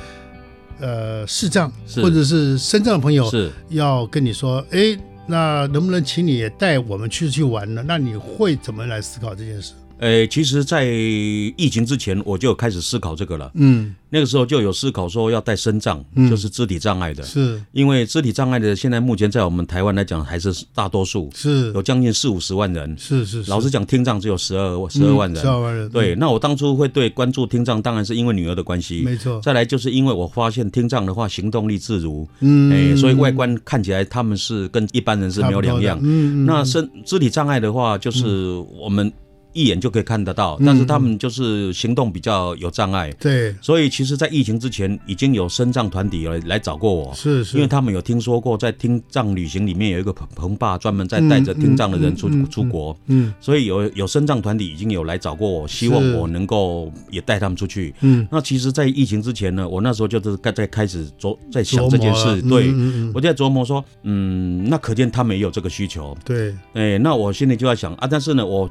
[0.80, 7.82] 呃，视障或者是身障的朋友是要跟你说，哎，那能不能请你也带我们去去玩呢？
[7.86, 9.72] 那你会怎么来思考这件事？
[9.98, 13.50] 呃，其实，在疫情之前，我就开始思考这个了。
[13.54, 17.22] 嗯，那个时候就有思考说要带身障，就是肢体障碍的。
[17.22, 22.94] 是，因为肢体障碍的现在目前在我们台湾来讲还是大多数，是有将近四五十万人。
[22.98, 25.40] 是是，老实讲，听障只有十二十二万人。
[25.40, 25.88] 十二万人。
[25.88, 29.02] 对，那我当初会对关注听障，当然是因为女儿的关系。
[29.02, 29.40] 没错。
[29.42, 32.28] 再来就是因为我发现听障的话，行动力自如。
[32.40, 32.72] 嗯。
[32.72, 35.98] 哎，所以外观看起来他们是跟一般人是没有两样。
[36.02, 36.46] 嗯嗯。
[36.46, 39.10] 那身肢体障碍的话，就是我们。
[39.54, 43.10] 一眼就可以看得到，但是他们就是行动比较有障碍。
[43.20, 57.94] 对，所以其实，在疫情之前，已经有身障团体来来找过我，是是，因为他们有听说过，在听障旅行里面有一个彭彭爸专门在带着听障的人出出国，嗯，所以有有身障团体已经有来找过我，希望我能够也带他们出去。
[58.00, 62.74] 嗯，那其实，在疫情之前呢，我那时候就是在在开始琢在想这件事，对，
[63.14, 66.16] 我就在琢磨说，嗯，那可见他们也有这个需求。
[66.24, 68.68] 对，哎，那我心里就在想啊，但是呢，我。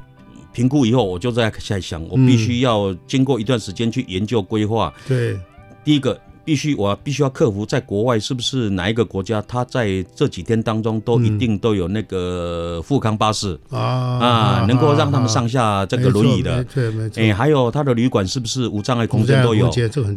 [0.54, 4.94] 评估以后，我就在在想，我必须要经过一段时间去研究规划。
[5.08, 5.36] 对，
[5.84, 16.62] 第一个必须我必须要克服，在国外是不是哪一个国家，他在这几天当中都一定都有那个富康巴士啊啊，能够让他们上下这个轮椅的。
[16.64, 17.20] 对，没错。
[17.20, 19.68] 哎，还有他的旅馆是不是无障碍空间都有？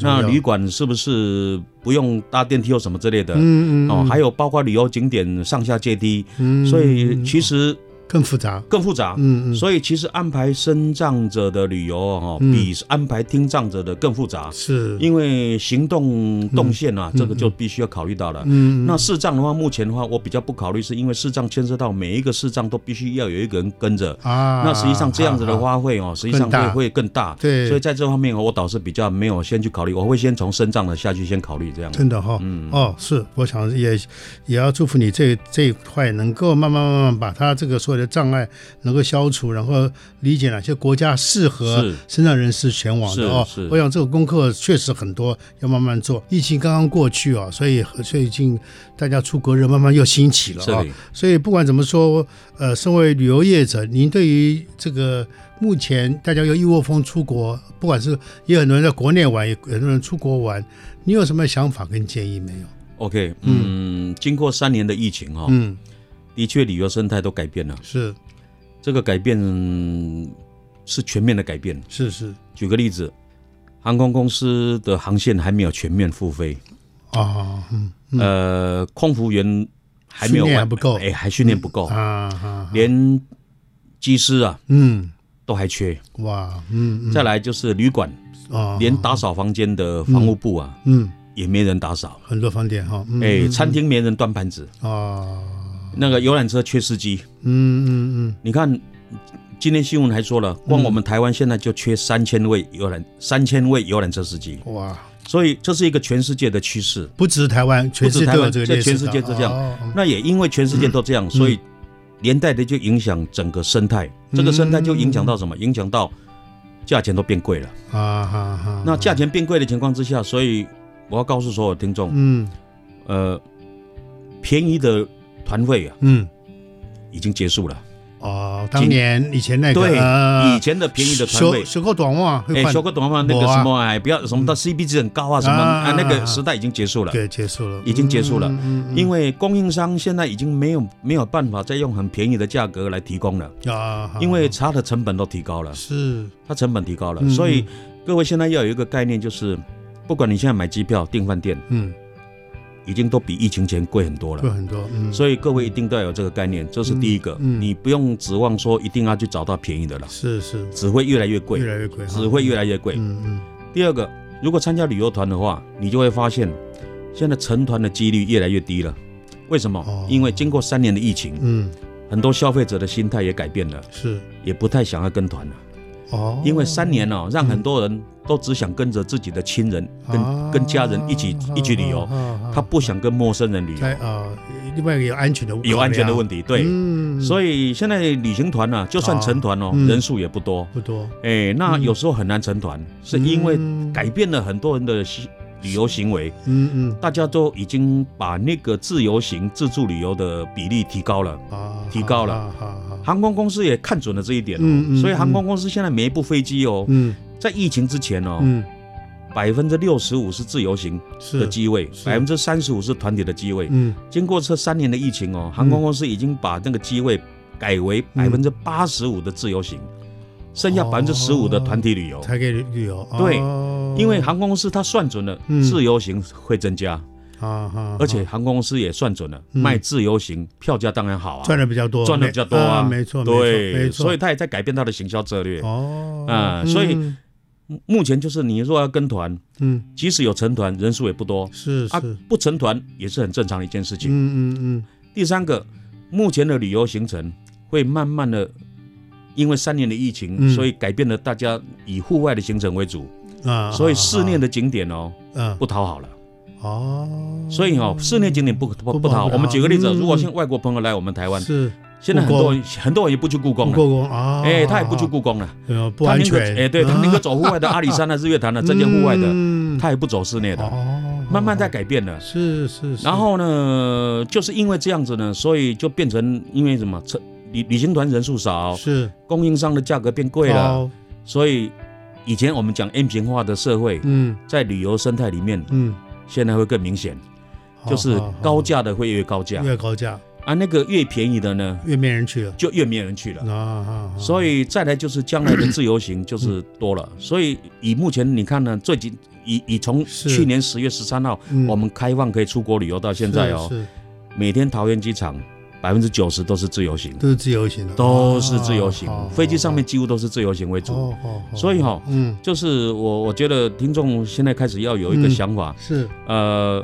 [0.02, 3.34] 那旅馆是不是不用搭电梯或什么之类的？
[3.36, 3.90] 嗯嗯。
[3.90, 6.24] 哦，还有包括旅游景点上下阶梯。
[6.38, 6.64] 嗯。
[6.68, 7.76] 所以其实。
[8.08, 18.44] 更复杂，更复杂，嗯嗯，所以其实安排身障者的旅游哈，比安排听障者的更复杂，是，因为行动动线啊，这个就必须要考虑到了。
[18.46, 24.18] 嗯，那视障的话，目前的话，我比较不考虑，是因为视障牵涉到每一个视障都必须要有一个人跟着。
[24.24, 24.64] 啊。
[24.64, 27.36] 那实际上这样子的花费哦，实际上会会更大。
[27.42, 31.92] 对，所以在这方面我倒是比较没有先去考虑，我会先从身障的下去先考虑这样。
[31.92, 34.00] 真的哈，嗯，哦，是，我想也
[34.46, 37.97] 也要祝福你这这一块能够慢慢慢慢把它这个说。
[37.98, 38.48] 的障碍
[38.84, 39.90] 能够消除，然后
[40.22, 43.48] 理解哪些国家适合身障人士前往的哦。
[43.70, 46.24] 我想这个功课确实很多，要慢慢做。
[46.30, 48.58] 疫情刚刚过去啊，所以最近
[48.96, 50.86] 大家出国热慢慢又兴起了啊。
[51.12, 52.26] 所以不管怎么说，
[52.58, 55.26] 呃，身为旅游业者，您对于这个
[55.60, 58.12] 目前大家又一窝蜂出国，不管是
[58.46, 60.64] 也有很多人在国内玩，也有很多人出国玩，
[61.04, 62.66] 你有什么想法跟建议没有
[62.98, 65.76] ？OK，嗯，经过三年的疫情哈，嗯。
[66.38, 67.76] 的确，旅游生态都改变了。
[67.82, 68.14] 是，
[68.80, 69.36] 这个改变
[70.86, 71.82] 是全面的改变。
[71.90, 72.32] 是是。
[72.54, 73.12] 举个例子，
[73.82, 76.56] 航空公司的航线还没有全面复飞
[77.10, 77.64] 啊。
[77.72, 77.92] 嗯。
[78.20, 79.68] 呃，空服员
[80.08, 81.00] 还没有完，不够。
[81.00, 82.70] 哎，还训练不够啊。
[82.72, 83.20] 连
[84.00, 85.12] 机师啊，嗯，
[85.44, 86.00] 都还缺。
[86.20, 87.12] 哇，嗯。
[87.12, 88.08] 再来就是旅馆
[88.52, 92.22] 啊，连打扫房间的房屋部啊，嗯，也没人打扫。
[92.24, 95.36] 很多饭店哈，哎，餐厅没人端盘子啊。
[95.96, 98.80] 那个游览车缺司机，嗯嗯嗯，你看
[99.60, 104.60] 今天新闻还说了，光我们台湾现在就缺三千位游览，三千位游览车司机。
[104.66, 104.98] 哇！
[105.28, 109.78] 所以这是一个全世界的趋势，不止台湾，全世界都这个，在全世界都这样。
[109.94, 111.60] 那也因为全世界都这样，所以
[112.22, 114.10] 连带的就影响整个生态。
[114.34, 115.58] 这个生态就影响到什么？
[115.58, 116.10] 影响到
[116.86, 118.24] 价钱都变贵了啊！
[118.26, 118.84] 哈哈。
[118.86, 120.66] 那价钱变贵的情况之下，所以
[121.10, 122.48] 我要告诉所有听众，嗯，
[123.08, 123.42] 呃，
[124.42, 125.06] 便宜的
[125.48, 126.28] 团费啊，嗯，
[127.12, 127.78] 已经结束了。
[128.20, 129.96] 哦，当年以前那个对
[130.56, 138.52] 以前的便宜的团费，修个短袜，哎，修个短袜那个什么哎，不要什么到 CP 值很高啊什么啊，那个时代已经结束了，对，结束了，已经结束了，
[138.96, 143.52] 因为供应商现在已经没有没有办法再用很便宜的价格来提供了。
[143.72, 146.26] 啊，因为它的成本都提高了，是。
[146.48, 147.64] 它成本提高了，所以
[148.04, 149.56] 各位现在要有一个概念，就是
[150.08, 151.94] 不管你现在买机票订饭店，嗯。
[152.88, 163.42] 已经都比疫情前贵很多了，贵很多，嗯，所以各位一定都要有这个概念，这是第一个，你不用指望说一定要去找到便宜的了，是是，只会越来越贵，越来越贵，只会越来越贵，嗯嗯。
[163.74, 164.10] 第二个，
[164.42, 166.50] 如果参加旅游团的话，你就会发现，
[167.14, 168.96] 现在成团的几率越来越低了，
[169.50, 169.86] 为什么？
[170.10, 171.70] 因为经过三年的疫情，嗯，
[172.10, 175.54] 很多消费者的心态也改变了，是，也不太想要跟团了。
[176.12, 182.08] 哦，因为三年哦，让很多人都只想跟着自己的亲人、跟跟家人一起一起旅游，
[182.54, 183.88] 他不想跟陌生人旅游。
[184.06, 184.24] 啊，
[184.76, 186.66] 另外一个有安全的有安全的问题，对，
[187.22, 191.08] 所以现在旅行团呢，就算成团哦，人数也不多，不多。
[191.24, 193.58] 哎，那有时候很难成团，是因为
[193.94, 195.04] 改变了很多人的
[195.62, 196.32] 旅游行为。
[196.46, 202.54] 嗯嗯，大家都已经把那个自由行、自助旅游的比例提高了，啊提高了。
[203.04, 207.16] 航空公司也看准了这一点哦，所以航空公司现在每一部飞机哦，嗯。
[207.40, 208.42] 在疫情之前哦，
[209.36, 211.00] 百分之六十五是自由行
[211.34, 213.68] 的机位，百分之三十五是团体的机位。
[213.70, 213.94] 嗯。
[214.10, 217.22] 经过这三年的疫情哦，航空公司已经把那个机位
[217.60, 219.80] 改为百分之八十五的自由行，
[220.58, 222.20] 剩下百分之十五的团体旅游。
[222.22, 223.08] 才可以旅游。
[223.18, 223.38] 对，
[223.96, 227.00] 因为航空公司它算准了自由行会增加。
[227.40, 235.62] 啊而且航空公司也算准了，卖自由行票价当然好啊，赚的比较多，赚的比较多啊，没错，对，没错，所以他也在改变他的行销策略。
[235.62, 236.98] 哦，啊，所以
[237.86, 244.10] 目前就是你若要跟团，嗯，即使有成团，人数也不多，是是，不成团也是很正常的一件事情。
[244.10, 244.84] 嗯嗯嗯。
[245.14, 245.64] 第三个，
[246.10, 247.32] 目前的旅游行程
[247.68, 248.50] 会慢慢的，
[249.38, 253.08] 因为三年的疫情，所以改变了大家以户外的行程为主
[253.46, 256.10] 啊，所以室内的景点哦，嗯，不讨好了。
[256.64, 257.08] 哦，
[257.48, 259.28] 所以哦，室内景点不不不好。
[259.28, 261.72] 我们举个例子，如果像外国朋友来我们台湾，是
[262.02, 263.74] 现在很多人很多人也不去故宫了。
[263.76, 265.48] 故宫啊，哎，他也不去故宫了，
[265.96, 266.58] 不安全。
[266.58, 269.28] 哎，对他宁可走户外的 阿里山啊、日月潭啊，这些户外的，
[269.80, 270.64] 他也不走室内的。
[270.64, 270.74] 哦，
[271.32, 272.20] 慢慢在改变了。
[272.20, 272.96] 是是。
[273.04, 277.00] 然后呢，就是因为这样子呢，所以就变成因为什么？
[277.52, 279.12] 旅旅行团人数少，是。
[279.28, 280.90] 供应商的价格变贵了，
[281.24, 281.72] 所以
[282.26, 285.94] 以前我们讲 M 型化的社会，嗯，在旅游生态里面，嗯。
[286.28, 287.18] 现在会更明显，
[287.90, 290.20] 就是高价的会越高价，越高价。
[290.44, 293.54] 啊，那个越便宜的呢，越没人去了，就越没人去了。
[293.54, 294.12] 啊。
[294.18, 297.10] 所以再来就是将来的自由行就是多了。
[297.18, 303.72] 所以以目前你看呢，最近以以从去年十月十三号我们开放可以出国旅游到现在哦，
[304.38, 305.34] 每天桃园机场。
[305.82, 309.10] 百分之九十都是自由行，都是自由行，都是自由行。
[309.30, 311.14] 飞机上面几乎都是自由行为主，
[311.56, 316.08] 所以哈，嗯，就是我我觉得听众现在开始要有一个想法，是。
[316.28, 316.84] 呃，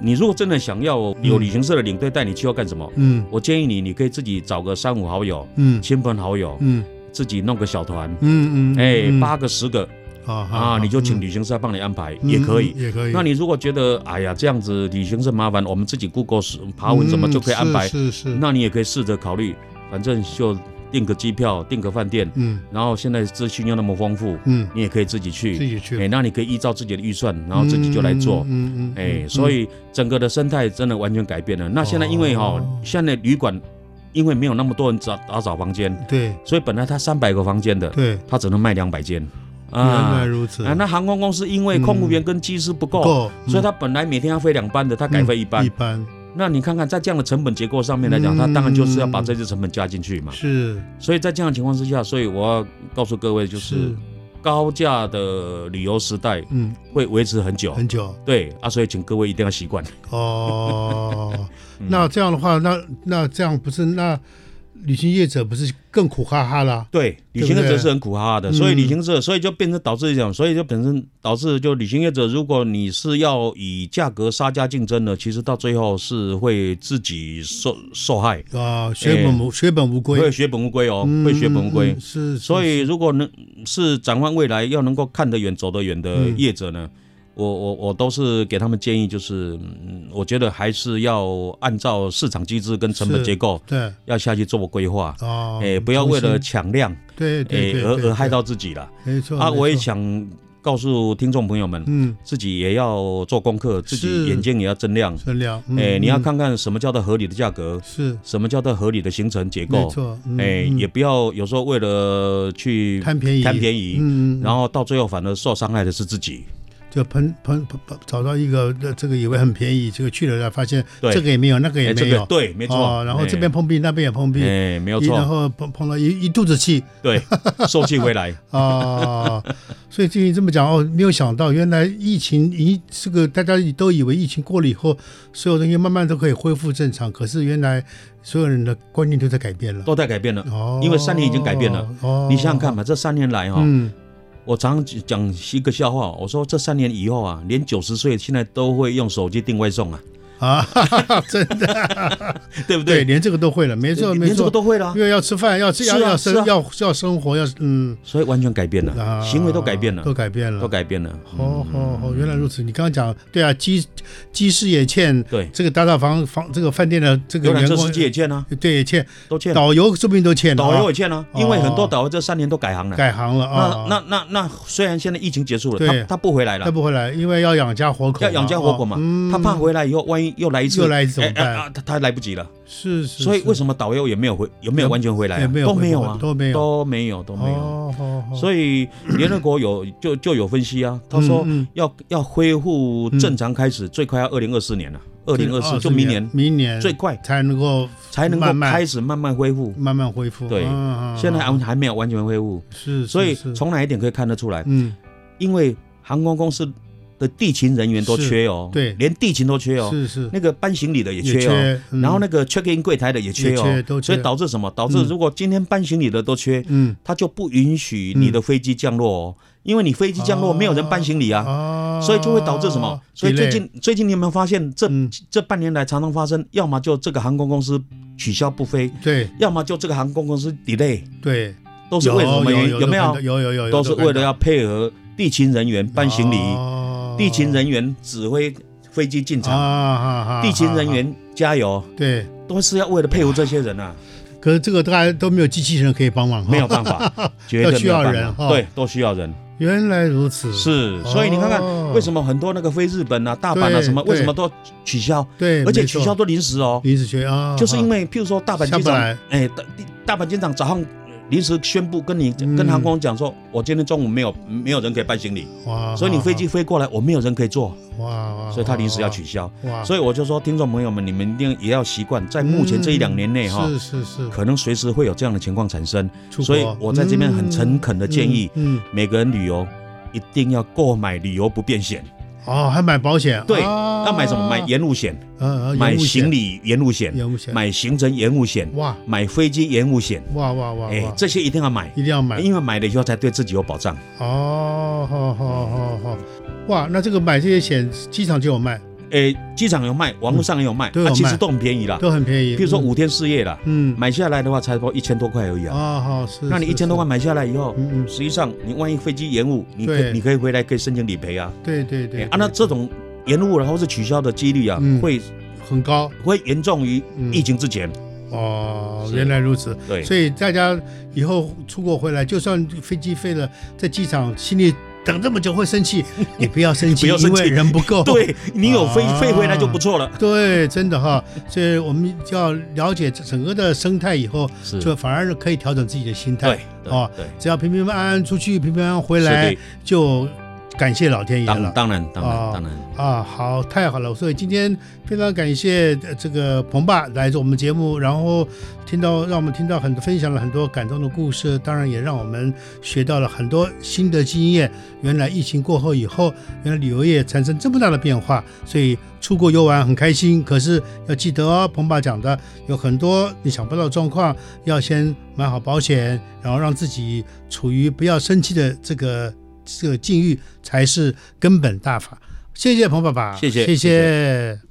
[0.00, 2.90] 你如果真的想要有旅行社的领队带你去要干什么？
[2.96, 9.86] 嗯，我建议你，你可以自己找个三五好友，嗯，亲朋好友，嗯，自己弄个小团，嗯嗯，哎，八个十个。
[10.26, 10.78] 啊啊！
[10.80, 13.12] 你就请旅行社帮你安排也可以，也可以。
[13.12, 16.42] 那你如果觉得哎呀这样子旅行社麻烦，我们自己 Google
[16.76, 17.88] 爬文怎么就可以安排？
[17.88, 18.28] 是是。
[18.28, 19.54] 那你也可以试着考虑，
[19.90, 20.56] 反正就
[20.92, 22.60] 订个机票，订个饭店，嗯。
[22.70, 26.00] 然后现在资讯又那么丰富，嗯，你也可以自己去，自己去。
[26.00, 28.92] 哎，那你可以依照自己的预算，然后自己就来做，嗯嗯。
[28.96, 31.68] 哎，所以整个的生态真的完全改变了。
[31.68, 33.58] 那现在因为哈，现在旅馆
[34.12, 39.26] 因为没有那么多人找打扫房间，对，所以本来他三百个房间的，对，他只能卖两百间。
[39.72, 40.74] 原来如此啊！
[40.74, 45.64] 那航空公司因为空服员跟机师不够，所以他本来每天要飞两班的，他改飞一班。
[45.64, 46.04] 一班。
[46.34, 50.32] 那你看看，在这样的成本结构上面来讲，他当然就是要把这些成本加进去嘛。
[50.32, 50.80] 是。
[50.98, 53.94] 所以在这样的情况之下，所以我要告诉各位，就是
[54.40, 58.14] 高价的旅游时代，嗯，会维持很久很久。
[58.24, 59.84] 对啊，所以请各位一定要习惯。
[60.10, 61.32] 哦。
[61.88, 64.18] 那这样的话，那那这样不是那
[64.84, 66.86] 旅行业者不是更苦哈哈啦？
[66.90, 81.94] 对，旅行业者是很苦哈哈的，所以旅行社，所以就变成导致这样，所以就本身导致就旅行业者，如果你是要以价格杀价竞争呢，其实到最后是会自己受受害啊，血本无血本无归，会血本无归哦，会血本无归。
[82.00, 83.28] 是，是，所以如果能
[83.64, 86.88] 是展望未来，要能够看得远、走得远的业者呢？
[86.92, 87.00] 嗯
[87.40, 91.26] 我我我都是给他们建议，就是嗯，我觉得还是要
[91.60, 99.98] 按照市场机制跟成本结构，对，要下去做规划哦，哎，不要为了抢量，对对，而而害到自己了，没错啊，我也想
[100.60, 108.14] 告诉听众朋友们，嗯，自己也要做功课，自己眼睛也要增亮，睁亮，哎，你要看看什么叫做合理的价格，是。
[108.22, 116.44] 什么叫做合理的行程结构，没错，哎，也不要有时候为了去贪便宜贪便宜，嗯，然后到最后反而受伤害的是自己。
[116.90, 123.04] 就喷喷喷找到一个，这个以为很便宜，结果去了才发现这个也没有，那个也没有，对，没错。
[123.04, 125.16] 然后这边碰壁，那边也碰壁，哎，没有错。
[125.16, 127.22] 然后碰碰到一一肚子气，对，
[127.68, 129.42] 受气回来啊。
[129.88, 134.96] 所以最近这么讲哦，没有想到原来疫情一这个大家都以为疫情过了以后，
[135.32, 137.84] 所有东西慢慢都可以恢复正常，可是原来
[138.22, 140.42] 所有人的观念都在改变了，都在改变了。
[140.50, 141.88] 哦，因为三年已经改变了。
[142.02, 143.62] 哦，你想想看嘛，这三年来哈。
[144.44, 150.00] 我常常讲一个笑话，我说这三年以后啊，连九十岁现在都会用手机订外送啊。
[150.40, 150.66] 啊，
[151.28, 152.36] 真的，
[152.66, 153.04] 对不对？
[153.04, 161.10] 连这个都会了，没错，没错，连这个都会了，因为要吃饭，要吃，要要生，要要生活，要嗯，所以完全改变了，行为都改变了，都改变了，都改变了。
[161.36, 162.62] 哦哦哦，原来如此。
[162.62, 163.84] 你刚刚讲，对啊，机
[164.32, 165.48] 机师也欠，对。
[165.52, 169.52] 这个打扫房房这个饭店的这个员工，司机也欠啊，对，也欠，都欠。
[169.54, 173.86] 导游说不定都欠，导游也欠啊，因为很多导游这三年都改行了，改行了啊。
[173.88, 178.96] 那那那那虽然现在疫情结束了，他他不回来了，他不回来，因为要养家活口，要养家活口嘛，
[179.30, 181.20] 他怕回来以后万一又来一次，又来一次。
[181.22, 185.46] 哎啊，他他来不及了，是是，所以为什么导游也没有回，有没有完全回来？
[185.46, 187.94] 都没有啊，都没有，都没有，都没有。
[188.34, 197.16] 所以联合国有就就有分析啊，他说要要恢复正常开始，最快要二零二四年了，二零二四就明年，明年最快。
[197.22, 200.48] 才能够才能够开始慢慢恢复，慢慢恢复。
[200.48, 200.64] 对，
[201.16, 204.62] 现在还还没有完全恢复，是，所以从哪一点可以看得出来？
[204.66, 204.94] 嗯，
[205.38, 206.70] 因为航空公司。
[207.20, 214.72] 的地勤人员都缺哦，对，连地勤都缺哦，是是，那个搬行李的也缺哦，然后那个 check in 柜台的也缺哦，所以导致什么？
[214.74, 222.98] 导致如果今天搬行李的都缺，嗯，他就不允许你的飞机降落哦，因为你飞机降落没有人搬行李啊，所以就会导致什么？
[223.14, 224.90] 所以最近最近你有没有发现，这
[225.30, 227.78] 这半年来常常发生，要么就这个航空公司
[228.16, 231.54] 取消不飞，对，要么就这个航空公司 delay，对，
[231.90, 232.50] 都是为什么？
[232.50, 232.78] 原因？
[232.78, 233.20] 有没有？
[233.20, 236.36] 有有有，都是为了要配合地勤人员搬行李。
[237.20, 238.50] 地勤人员指挥
[238.90, 243.94] 飞机进场，啊地勤人员加油，对，都是要为了配合这些人啊。
[244.40, 247.12] 可是这个大家都没有机器人可以帮忙，没有办法，
[247.46, 249.30] 绝对需要人，对，都需要人。
[249.58, 251.62] 原来如此，是，所以你看看
[251.92, 254.50] 为什么很多那个飞日本啊、大阪啊什么，为什么都
[254.82, 255.22] 取消？
[255.36, 258.94] 对，而且取消都临时哦，临时取消，就是因为譬如说大阪机场，
[259.28, 259.62] 哎，大
[260.06, 260.82] 大阪机场早上。
[261.30, 265.46] 临时宣布跟你跟航空讲说，我今天中午没有没有人可以搬行李，
[265.96, 269.50] 所以你飞机飞过来，我没有人可以坐，哇，所以他临时要取消，
[269.84, 279.64] 所以我就说，听众朋友们，你们一定也要习惯，在目前这一两年内哈，是是是，可能随时会有这样的情况产生，所以我在这边很诚恳的建议，嗯，每个人旅游
[280.12, 282.04] 一定要购买旅游不便险。
[282.46, 283.42] 哦，还买保险？
[283.46, 284.48] 对，要买什么？
[284.48, 285.14] 买延误险，
[285.78, 287.14] 买行李延误险，
[287.52, 290.88] 买行程延误险，哇，买飞机延误险，哇哇哇！
[290.90, 293.96] 哎，这些一定要买，一定要买，因为买了以后才对自己有保障。
[294.18, 296.18] 哦，好好好好，
[296.68, 298.80] 哇，那这个买这些险，机场就有卖。
[299.10, 302.56] 诶，机场有卖，网络上也有卖，它其实都很便宜啦，都很便宜。
[302.56, 305.76] 比如说五天四夜啦，嗯，买下来的话才不一千多块而已啊。
[305.76, 306.38] 啊，好是。
[306.42, 311.52] 那你一千多块买下来以后，嗯嗯，实际上你万一飞机延误，你可你可以回来可以申请理赔啊。
[311.64, 312.22] 对对对。
[312.24, 312.88] 啊，那这种
[313.26, 315.20] 延误然后是取消的几率啊，会
[315.68, 317.02] 很高，会严重于
[317.32, 317.90] 疫情之前。
[318.30, 319.76] 哦，原来如此。
[319.88, 320.80] 对，所以大家
[321.14, 324.72] 以后出国回来，就算飞机飞了，在机场心里。
[325.04, 326.04] 等这么久会生气，
[326.36, 328.02] 你不要生气，因为人不够。
[328.04, 330.10] 对，你有飞飞回来就不错了。
[330.18, 336.58] 对，真的哈，所以我们就要了解整个的生态以后，就反而可以调整自己的心态。
[336.84, 340.28] 对，哦，只要平平安安出去，平平安安回来，就
[340.78, 341.70] 感谢老天爷了。
[341.74, 344.14] 当然，当然，当然啊，好，太好了。
[344.14, 348.46] 所以今天非常感谢这个彭爸来做我们节目，然后
[348.86, 354.70] 听到让我们听到很多分享了很多感动的故事，当然也让我们学到了很多新的经验。
[355.02, 356.32] 原来疫情过后以后，
[356.64, 360.42] 原来旅游业产生这么大的变化，所以出国游玩很开心。
[360.42, 369.32] 可是要记得哦，彭爸讲的有很多你想不到的状况，要先买好保险，然后让自己处于不要生气的这个
[369.78, 372.18] 这个境遇才是根本大法。
[372.54, 373.76] 谢谢彭爸爸，谢谢，谢谢。
[373.76, 374.69] 谢谢。